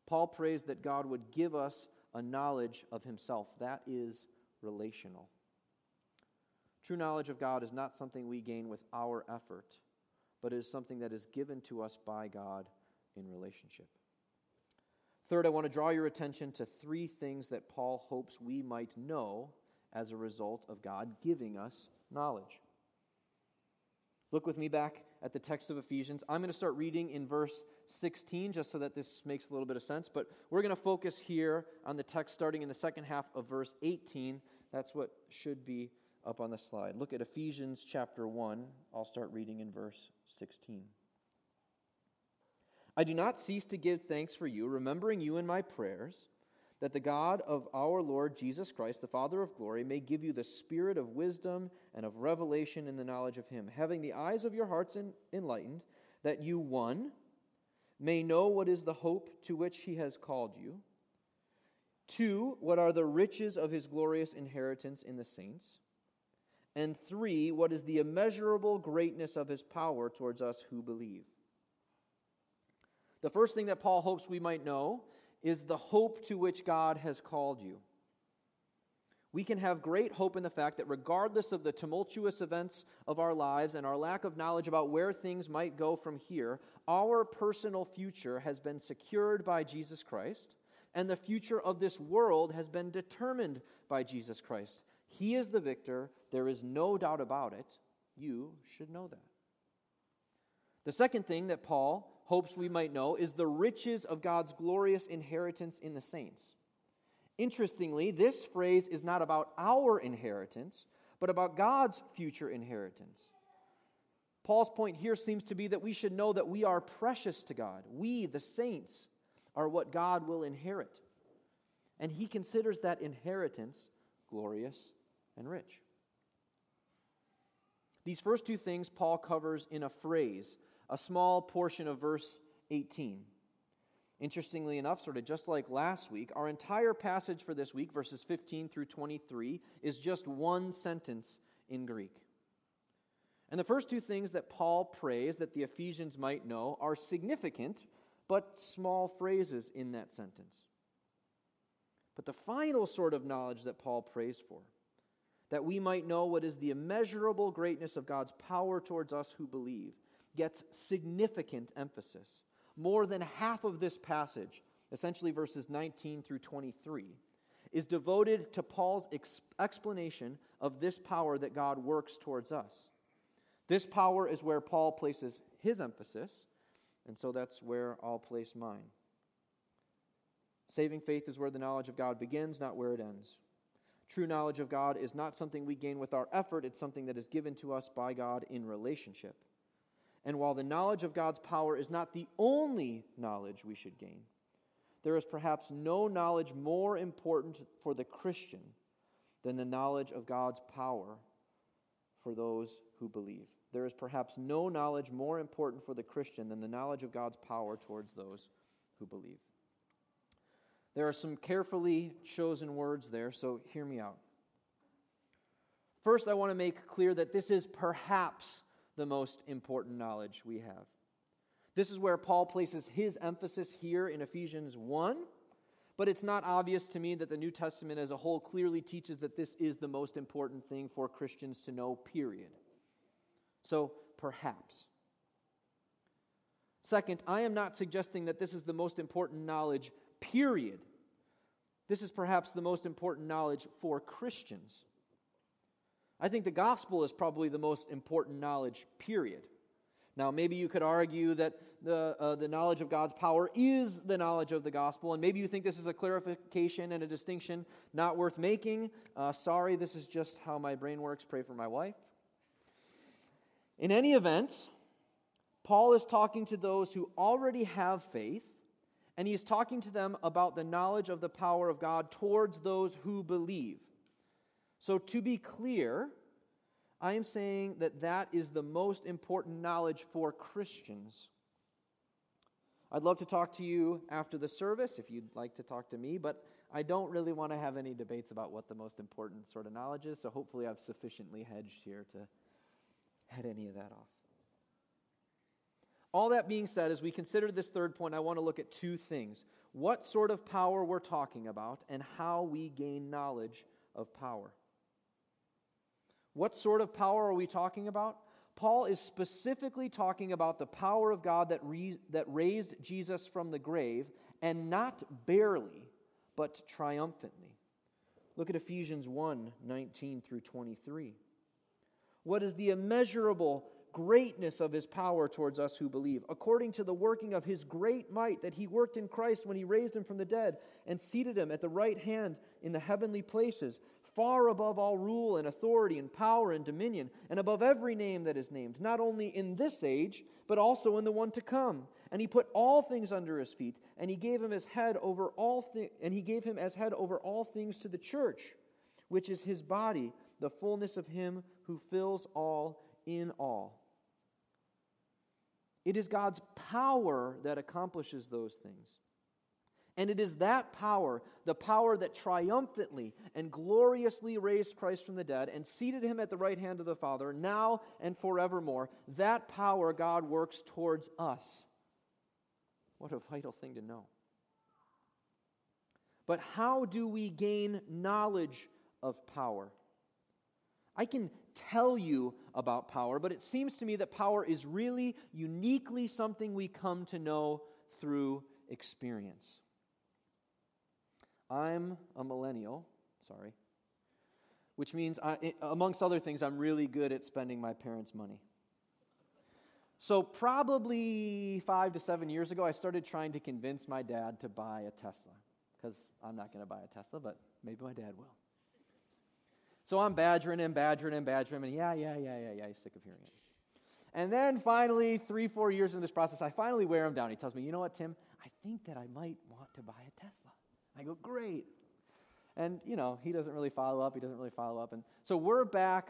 [0.09, 1.87] Paul prays that God would give us
[2.17, 3.47] a knowledge of himself.
[3.61, 4.25] That is
[4.63, 5.29] relational.
[6.83, 9.67] True knowledge of God is not something we gain with our effort,
[10.43, 12.67] but is something that is given to us by God
[13.17, 13.87] in relationship.
[15.29, 18.97] Third, I want to draw your attention to three things that Paul hopes we might
[18.97, 19.51] know
[19.93, 21.75] as a result of God giving us
[22.11, 22.61] knowledge.
[24.33, 26.25] Look with me back at the text of Ephesians.
[26.29, 27.63] I'm going to start reading in verse
[28.01, 30.81] 16 just so that this makes a little bit of sense, but we're going to
[30.81, 34.41] focus here on the text starting in the second half of verse 18.
[34.73, 35.91] That's what should be
[36.27, 36.97] up on the slide.
[36.97, 38.65] Look at Ephesians chapter 1.
[38.93, 40.83] I'll start reading in verse 16.
[42.97, 46.17] I do not cease to give thanks for you, remembering you in my prayers
[46.81, 50.33] that the God of our Lord Jesus Christ, the Father of glory, may give you
[50.33, 54.45] the spirit of wisdom and of revelation in the knowledge of Him, having the eyes
[54.45, 54.97] of your hearts
[55.33, 55.83] enlightened,
[56.23, 57.13] that you, one,
[57.99, 60.75] may know what is the hope to which He has called you,
[62.09, 65.67] two, what are the riches of His glorious inheritance in the saints,
[66.75, 71.25] and three, what is the immeasurable greatness of His power towards us who believe.
[73.23, 75.03] The first thing that Paul hopes we might know
[75.47, 77.77] is the hope to which God has called you.
[79.33, 83.21] We can have great hope in the fact that regardless of the tumultuous events of
[83.21, 87.25] our lives and our lack of knowledge about where things might go from here, our
[87.25, 90.49] personal future has been secured by Jesus Christ,
[90.95, 94.81] and the future of this world has been determined by Jesus Christ.
[95.07, 97.67] He is the victor, there is no doubt about it.
[98.17, 99.21] You should know that.
[100.87, 105.07] The second thing that Paul hopes we might know is the riches of God's glorious
[105.07, 106.43] inheritance in the saints.
[107.39, 110.87] Interestingly, this phrase is not about our inheritance,
[111.21, 113.19] but about God's future inheritance.
[114.45, 117.55] Paul's point here seems to be that we should know that we are precious to
[117.55, 117.85] God.
[117.93, 119.07] We, the saints,
[119.55, 121.01] are what God will inherit.
[122.01, 123.79] And he considers that inheritance
[124.29, 124.77] glorious
[125.39, 125.81] and rich.
[128.05, 130.57] These first two things Paul covers in a phrase
[130.91, 132.39] a small portion of verse
[132.71, 133.21] 18.
[134.19, 138.23] Interestingly enough, sort of just like last week, our entire passage for this week, verses
[138.27, 141.29] 15 through 23, is just one sentence
[141.69, 142.15] in Greek.
[143.51, 147.79] And the first two things that Paul prays that the Ephesians might know are significant,
[148.27, 150.63] but small phrases in that sentence.
[152.17, 154.61] But the final sort of knowledge that Paul prays for,
[155.51, 159.47] that we might know what is the immeasurable greatness of God's power towards us who
[159.47, 159.93] believe,
[160.37, 162.41] gets significant emphasis.
[162.77, 167.05] More than half of this passage essentially verses 19 through 23,
[167.73, 172.73] is devoted to Paul's ex- explanation of this power that God works towards us.
[173.69, 176.31] This power is where Paul places his emphasis,
[177.09, 178.89] and so that's where I'll place mine.
[180.69, 183.39] Saving faith is where the knowledge of God begins, not where it ends.
[184.09, 187.19] True knowledge of God is not something we gain with our effort, it's something that
[187.19, 189.35] is given to us by God in relationship.
[190.27, 194.23] And while the knowledge of God's power is not the only knowledge we should gain,
[195.05, 198.61] there is perhaps no knowledge more important for the Christian
[199.45, 201.17] than the knowledge of God's power
[202.25, 203.47] for those who believe.
[203.73, 207.37] There is perhaps no knowledge more important for the Christian than the knowledge of God's
[207.47, 208.49] power towards those
[208.99, 209.39] who believe.
[210.97, 214.17] There are some carefully chosen words there, so hear me out.
[216.03, 218.63] First, I want to make clear that this is perhaps
[218.97, 220.87] the most important knowledge we have.
[221.75, 225.17] This is where Paul places his emphasis here in Ephesians 1,
[225.99, 229.19] but it's not obvious to me that the New Testament as a whole clearly teaches
[229.21, 232.51] that this is the most important thing for Christians to know, period.
[233.63, 234.87] So, perhaps.
[236.83, 240.79] Second, I am not suggesting that this is the most important knowledge period.
[241.89, 244.85] This is perhaps the most important knowledge for Christians.
[246.21, 249.43] I think the gospel is probably the most important knowledge, period.
[250.17, 254.17] Now, maybe you could argue that the, uh, the knowledge of God's power is the
[254.17, 257.67] knowledge of the gospel, and maybe you think this is a clarification and a distinction
[257.93, 258.91] not worth making.
[259.17, 261.23] Uh, sorry, this is just how my brain works.
[261.23, 261.95] Pray for my wife.
[263.79, 264.57] In any event,
[265.65, 268.43] Paul is talking to those who already have faith
[269.17, 272.59] and he is talking to them about the knowledge of the power of God towards
[272.59, 273.79] those who believe.
[274.87, 276.11] So, to be clear,
[277.01, 281.27] I am saying that that is the most important knowledge for Christians.
[282.93, 285.99] I'd love to talk to you after the service if you'd like to talk to
[285.99, 289.51] me, but I don't really want to have any debates about what the most important
[289.51, 292.19] sort of knowledge is, so hopefully I've sufficiently hedged here to
[293.27, 294.07] head any of that off.
[296.13, 298.71] All that being said, as we consider this third point, I want to look at
[298.71, 303.65] two things what sort of power we're talking about, and how we gain knowledge
[303.97, 304.53] of power.
[306.37, 308.19] What sort of power are we talking about?
[308.57, 313.51] Paul is specifically talking about the power of God that, re- that raised Jesus from
[313.51, 314.05] the grave,
[314.43, 315.89] and not barely,
[316.37, 317.57] but triumphantly.
[318.37, 321.15] Look at Ephesians 1 19 through 23.
[322.25, 326.93] What is the immeasurable greatness of his power towards us who believe, according to the
[326.93, 330.19] working of his great might that he worked in Christ when he raised him from
[330.19, 333.81] the dead and seated him at the right hand in the heavenly places,
[334.17, 338.37] far above all rule and authority and power and dominion, and above every name that
[338.37, 341.87] is named, not only in this age, but also in the one to come.
[342.11, 345.29] And he put all things under his feet, and he gave him as head over
[345.37, 348.55] all thi- and he gave him as head over all things to the church,
[349.09, 353.83] which is his body, the fullness of him who fills all in all.
[355.85, 358.89] It is God's power that accomplishes those things.
[359.97, 365.25] And it is that power, the power that triumphantly and gloriously raised Christ from the
[365.25, 369.49] dead and seated him at the right hand of the Father, now and forevermore, that
[369.49, 371.45] power God works towards us.
[372.99, 374.05] What a vital thing to know.
[376.27, 378.69] But how do we gain knowledge
[379.03, 379.73] of power?
[380.95, 381.31] I can
[381.71, 386.55] tell you about power, but it seems to me that power is really uniquely something
[386.55, 387.63] we come to know
[388.01, 389.61] through experience.
[391.51, 392.87] I'm a millennial,
[393.29, 393.53] sorry,
[394.77, 398.41] which means, I, amongst other things, I'm really good at spending my parents' money.
[399.99, 404.49] So, probably five to seven years ago, I started trying to convince my dad to
[404.49, 405.33] buy a Tesla.
[405.77, 408.35] Because I'm not going to buy a Tesla, but maybe my dad will.
[409.85, 412.79] So I'm badgering him, badgering him, badgering him, and yeah, yeah, yeah, yeah, yeah, he's
[412.79, 413.33] sick of hearing it.
[414.15, 417.31] And then finally, three, four years in this process, I finally wear him down.
[417.31, 419.93] He tells me, you know what, Tim, I think that I might want to buy
[419.93, 420.51] a Tesla.
[420.99, 421.65] I go, great.
[422.57, 424.15] And, you know, he doesn't really follow up.
[424.15, 424.93] He doesn't really follow up.
[424.93, 426.09] And so we're back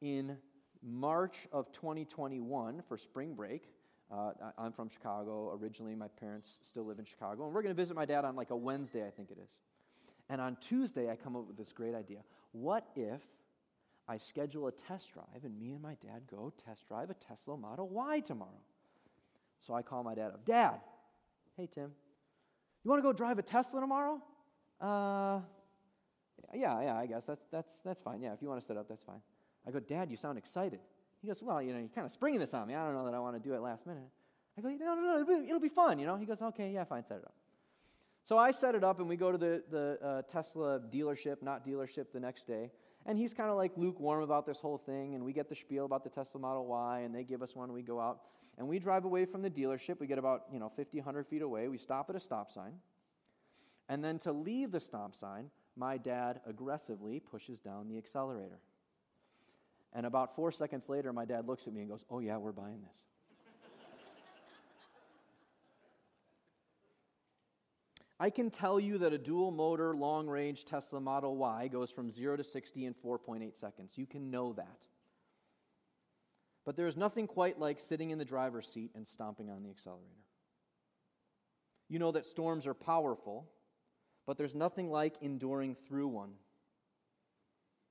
[0.00, 0.36] in
[0.82, 3.64] March of 2021 for spring break.
[4.10, 5.94] Uh, I'm from Chicago originally.
[5.94, 7.44] My parents still live in Chicago.
[7.44, 9.50] And we're going to visit my dad on like a Wednesday, I think it is.
[10.28, 12.20] And on Tuesday, I come up with this great idea.
[12.52, 13.20] What if
[14.08, 17.56] I schedule a test drive and me and my dad go test drive a Tesla
[17.56, 18.62] Model Y tomorrow?
[19.66, 20.44] So I call my dad up.
[20.44, 20.80] Dad,
[21.56, 21.90] hey, Tim,
[22.84, 24.20] you want to go drive a Tesla tomorrow?
[24.80, 25.40] Uh,
[26.54, 28.22] yeah, yeah, I guess that's, that's, that's fine.
[28.22, 29.20] Yeah, if you want to set up, that's fine.
[29.66, 30.80] I go, Dad, you sound excited.
[31.20, 32.74] He goes, Well, you know, you're kind of springing this on me.
[32.74, 34.08] I don't know that I want to do it last minute.
[34.58, 36.16] I go, No, no, no, it'll be, it'll be fun, you know?
[36.16, 37.34] He goes, Okay, yeah, fine, set it up.
[38.24, 41.66] So I set it up, and we go to the, the uh, Tesla dealership, not
[41.66, 42.70] dealership, the next day.
[43.06, 45.84] And he's kind of like lukewarm about this whole thing, and we get the spiel
[45.84, 48.20] about the Tesla Model Y, and they give us one, we go out.
[48.60, 50.00] And we drive away from the dealership.
[50.00, 51.68] We get about, you know, 50, 100 feet away.
[51.68, 52.74] We stop at a stop sign.
[53.88, 55.46] And then to leave the stop sign,
[55.76, 58.58] my dad aggressively pushes down the accelerator.
[59.94, 62.52] And about four seconds later, my dad looks at me and goes, Oh, yeah, we're
[62.52, 62.98] buying this.
[68.20, 72.10] I can tell you that a dual motor long range Tesla Model Y goes from
[72.10, 73.92] 0 to 60 in 4.8 seconds.
[73.94, 74.89] You can know that.
[76.64, 79.70] But there is nothing quite like sitting in the driver's seat and stomping on the
[79.70, 80.06] accelerator.
[81.88, 83.48] You know that storms are powerful,
[84.26, 86.30] but there's nothing like enduring through one.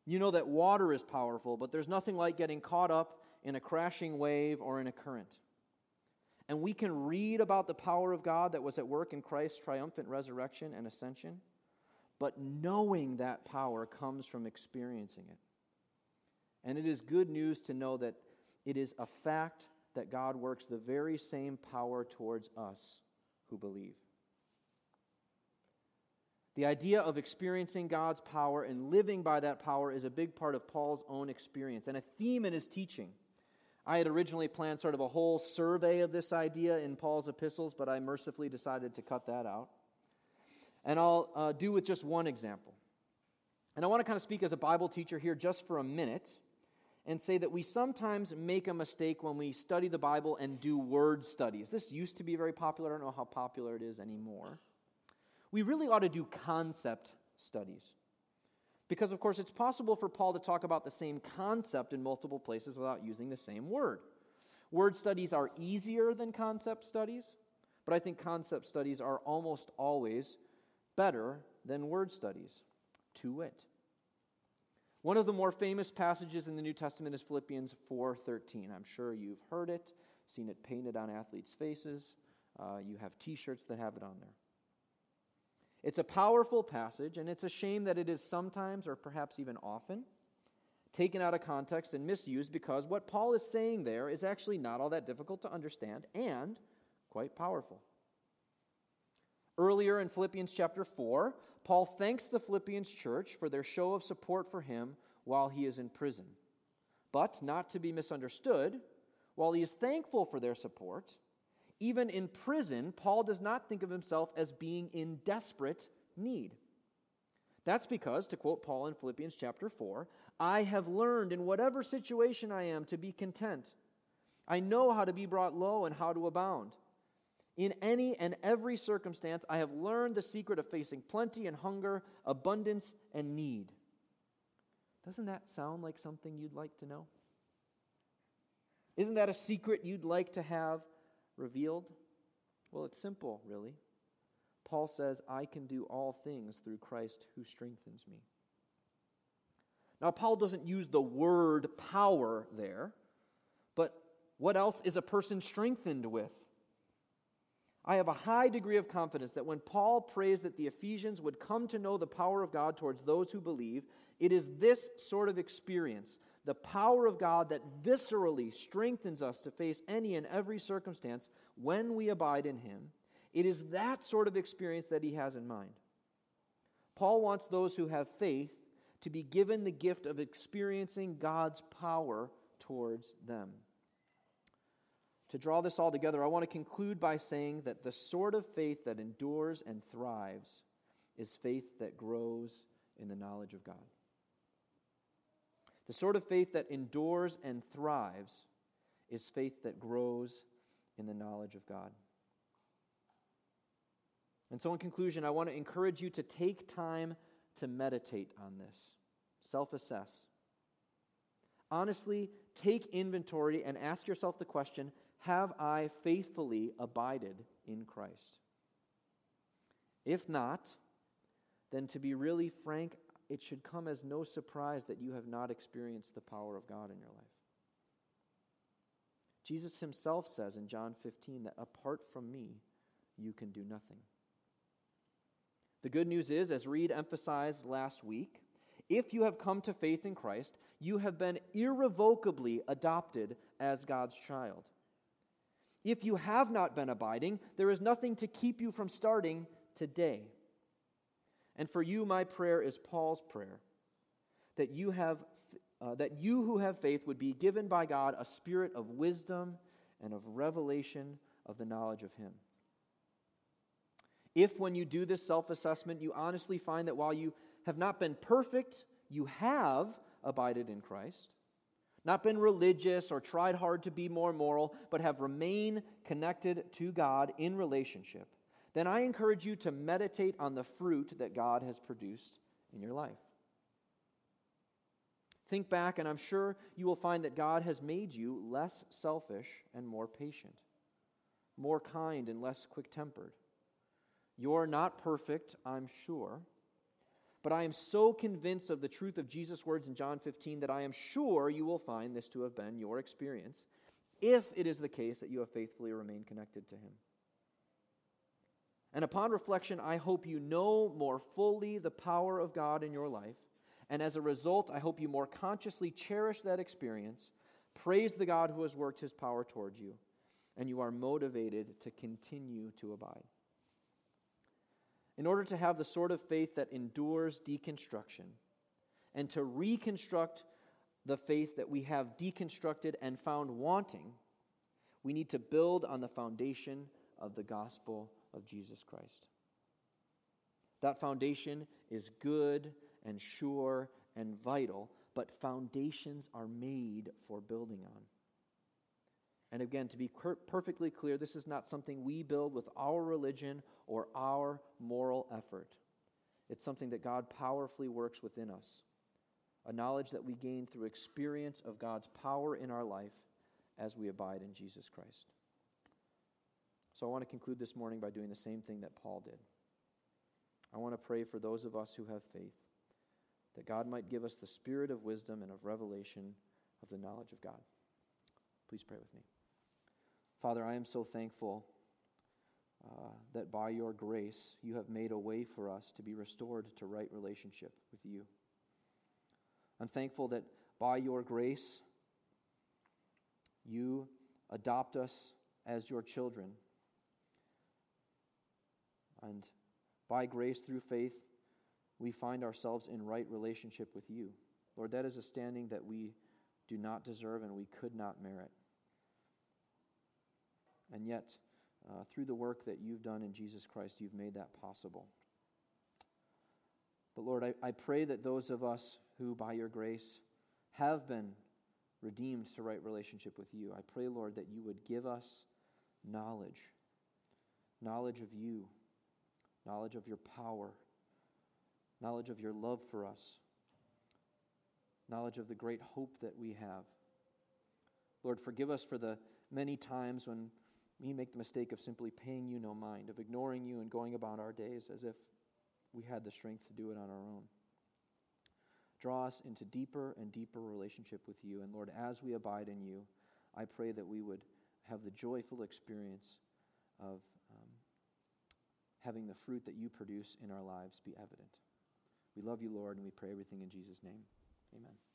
[0.05, 3.59] You know that water is powerful, but there's nothing like getting caught up in a
[3.59, 5.27] crashing wave or in a current.
[6.47, 9.59] And we can read about the power of God that was at work in Christ's
[9.63, 11.37] triumphant resurrection and ascension.
[12.19, 15.37] But knowing that power comes from experiencing it.
[16.63, 18.15] And it is good news to know that
[18.69, 19.65] it is a fact
[19.95, 22.99] that God works the very same power towards us
[23.49, 23.95] who believe.
[26.55, 30.53] The idea of experiencing God's power and living by that power is a big part
[30.53, 33.09] of Paul's own experience and a theme in his teaching.
[33.87, 37.73] I had originally planned sort of a whole survey of this idea in Paul's epistles,
[37.75, 39.69] but I mercifully decided to cut that out.
[40.85, 42.73] And I'll uh, do with just one example.
[43.75, 45.83] And I want to kind of speak as a Bible teacher here just for a
[45.83, 46.29] minute
[47.05, 50.77] and say that we sometimes make a mistake when we study the Bible and do
[50.77, 51.69] word studies.
[51.69, 52.93] This used to be very popular.
[52.93, 54.59] I don't know how popular it is anymore.
[55.51, 57.83] We really ought to do concept studies.
[58.89, 62.39] Because, of course, it's possible for Paul to talk about the same concept in multiple
[62.39, 63.99] places without using the same word.
[64.71, 67.23] Word studies are easier than concept studies,
[67.85, 70.37] but I think concept studies are almost always
[70.95, 72.51] better than word studies,
[73.21, 73.63] to wit.
[75.01, 78.69] One of the more famous passages in the New Testament is Philippians 4:13.
[78.71, 79.93] I'm sure you've heard it,
[80.25, 82.15] seen it painted on athletes' faces.
[82.59, 84.35] Uh, you have T-shirts that have it on there.
[85.83, 89.55] It's a powerful passage, and it's a shame that it is sometimes, or perhaps even
[89.63, 90.03] often,
[90.91, 94.81] taken out of context and misused because what Paul is saying there is actually not
[94.81, 96.59] all that difficult to understand and
[97.09, 97.81] quite powerful.
[99.59, 101.35] Earlier in Philippians chapter 4,
[101.65, 104.95] Paul thanks the Philippians church for their show of support for him
[105.25, 106.23] while he is in prison.
[107.11, 108.79] But, not to be misunderstood,
[109.35, 111.11] while he is thankful for their support,
[111.81, 115.83] even in prison, Paul does not think of himself as being in desperate
[116.15, 116.55] need.
[117.65, 120.07] That's because, to quote Paul in Philippians chapter 4,
[120.39, 123.65] I have learned in whatever situation I am to be content.
[124.47, 126.71] I know how to be brought low and how to abound.
[127.59, 132.03] In any and every circumstance, I have learned the secret of facing plenty and hunger,
[132.25, 133.73] abundance and need.
[135.05, 137.05] Doesn't that sound like something you'd like to know?
[138.95, 140.79] Isn't that a secret you'd like to have
[141.35, 141.83] revealed?
[142.71, 143.73] Well, it's simple, really.
[144.65, 148.19] Paul says, I can do all things through Christ who strengthens me.
[150.01, 152.93] Now, Paul doesn't use the word power there,
[153.75, 154.01] but
[154.37, 156.31] what else is a person strengthened with?
[157.89, 161.39] I have a high degree of confidence that when Paul prays that the Ephesians would
[161.39, 163.81] come to know the power of God towards those who believe,
[164.19, 169.49] it is this sort of experience, the power of God that viscerally strengthens us to
[169.49, 171.29] face any and every circumstance
[171.59, 172.91] when we abide in Him.
[173.33, 175.71] It is that sort of experience that he has in mind.
[176.95, 178.51] Paul wants those who have faith
[179.01, 182.29] to be given the gift of experiencing God's power
[182.59, 183.49] towards them.
[185.31, 188.45] To draw this all together, I want to conclude by saying that the sort of
[188.55, 190.49] faith that endures and thrives
[191.17, 192.63] is faith that grows
[192.99, 193.75] in the knowledge of God.
[195.87, 198.31] The sort of faith that endures and thrives
[199.09, 200.43] is faith that grows
[200.97, 201.91] in the knowledge of God.
[204.51, 207.15] And so, in conclusion, I want to encourage you to take time
[207.59, 208.77] to meditate on this,
[209.41, 210.09] self assess.
[211.71, 218.39] Honestly, take inventory and ask yourself the question have I faithfully abided in Christ?
[220.05, 220.61] If not,
[221.71, 222.93] then to be really frank,
[223.29, 226.89] it should come as no surprise that you have not experienced the power of God
[226.91, 227.25] in your life.
[229.45, 232.61] Jesus himself says in John 15 that apart from me,
[233.17, 233.97] you can do nothing.
[235.83, 238.41] The good news is, as Reed emphasized last week,
[238.89, 244.15] if you have come to faith in Christ, you have been irrevocably adopted as God's
[244.27, 244.63] child.
[245.83, 250.21] If you have not been abiding, there is nothing to keep you from starting today.
[251.55, 253.59] And for you, my prayer is Paul's prayer
[254.57, 255.17] that you, have,
[255.81, 259.57] uh, that you who have faith would be given by God a spirit of wisdom
[260.03, 262.31] and of revelation of the knowledge of Him.
[264.35, 267.33] If, when you do this self assessment, you honestly find that while you
[267.65, 269.87] have not been perfect, you have
[270.23, 271.29] abided in Christ,
[272.05, 276.91] not been religious or tried hard to be more moral, but have remained connected to
[276.91, 278.27] God in relationship,
[278.73, 282.39] then I encourage you to meditate on the fruit that God has produced
[282.73, 283.11] in your life.
[285.49, 289.47] Think back, and I'm sure you will find that God has made you less selfish
[289.73, 290.53] and more patient,
[291.57, 293.33] more kind and less quick tempered.
[294.37, 296.39] You're not perfect, I'm sure.
[297.41, 300.69] But I am so convinced of the truth of Jesus' words in John 15 that
[300.69, 303.59] I am sure you will find this to have been your experience
[304.21, 306.91] if it is the case that you have faithfully remained connected to Him.
[308.93, 313.07] And upon reflection, I hope you know more fully the power of God in your
[313.07, 313.35] life.
[313.89, 317.29] And as a result, I hope you more consciously cherish that experience,
[317.75, 319.93] praise the God who has worked his power towards you,
[320.57, 323.23] and you are motivated to continue to abide.
[325.19, 328.23] In order to have the sort of faith that endures deconstruction
[329.13, 330.45] and to reconstruct
[331.05, 334.13] the faith that we have deconstructed and found wanting,
[335.03, 336.85] we need to build on the foundation
[337.19, 339.25] of the gospel of Jesus Christ.
[340.81, 342.71] That foundation is good
[343.05, 348.01] and sure and vital, but foundations are made for building on.
[349.51, 350.09] And again, to be
[350.47, 355.67] perfectly clear, this is not something we build with our religion or our moral effort.
[356.49, 358.67] It's something that God powerfully works within us,
[359.65, 363.11] a knowledge that we gain through experience of God's power in our life
[363.79, 365.27] as we abide in Jesus Christ.
[366.93, 369.39] So I want to conclude this morning by doing the same thing that Paul did.
[370.73, 372.53] I want to pray for those of us who have faith
[373.55, 376.35] that God might give us the spirit of wisdom and of revelation
[376.83, 377.59] of the knowledge of God.
[378.69, 379.21] Please pray with me.
[380.41, 381.65] Father, I am so thankful
[382.85, 386.65] uh, that by your grace you have made a way for us to be restored
[386.79, 388.21] to right relationship with you.
[389.81, 390.43] I'm thankful that
[390.79, 391.81] by your grace
[393.65, 394.07] you
[394.51, 395.11] adopt us
[395.65, 396.51] as your children
[399.21, 399.45] and
[400.09, 401.11] by grace through faith,
[401.99, 404.29] we find ourselves in right relationship with you.
[404.77, 406.13] Lord, that is a standing that we
[406.69, 408.51] do not deserve and we could not merit.
[410.93, 411.29] And yet,
[411.89, 415.05] uh, through the work that you've done in Jesus Christ, you've made that possible.
[417.15, 418.81] But Lord, I, I pray that those of us
[419.17, 420.19] who, by your grace,
[420.73, 421.31] have been
[422.01, 425.25] redeemed to right relationship with you, I pray, Lord, that you would give us
[426.09, 426.59] knowledge,
[427.81, 428.65] knowledge of you
[429.65, 430.71] knowledge of your power,
[432.01, 433.19] knowledge of your love for us,
[435.09, 436.83] knowledge of the great hope that we have.
[438.23, 439.17] Lord, forgive us for the
[439.51, 440.47] many times when
[440.99, 444.15] we make the mistake of simply paying you no mind, of ignoring you and going
[444.15, 445.15] about our days as if
[445.93, 447.43] we had the strength to do it on our own.
[449.01, 451.61] Draw us into deeper and deeper relationship with you.
[451.61, 453.01] And Lord, as we abide in you,
[453.57, 454.41] I pray that we would
[454.89, 456.25] have the joyful experience
[456.99, 457.21] of
[457.53, 457.69] um,
[459.05, 461.49] having the fruit that you produce in our lives be evident.
[462.35, 464.21] We love you, Lord, and we pray everything in Jesus' name.
[464.75, 465.08] Amen.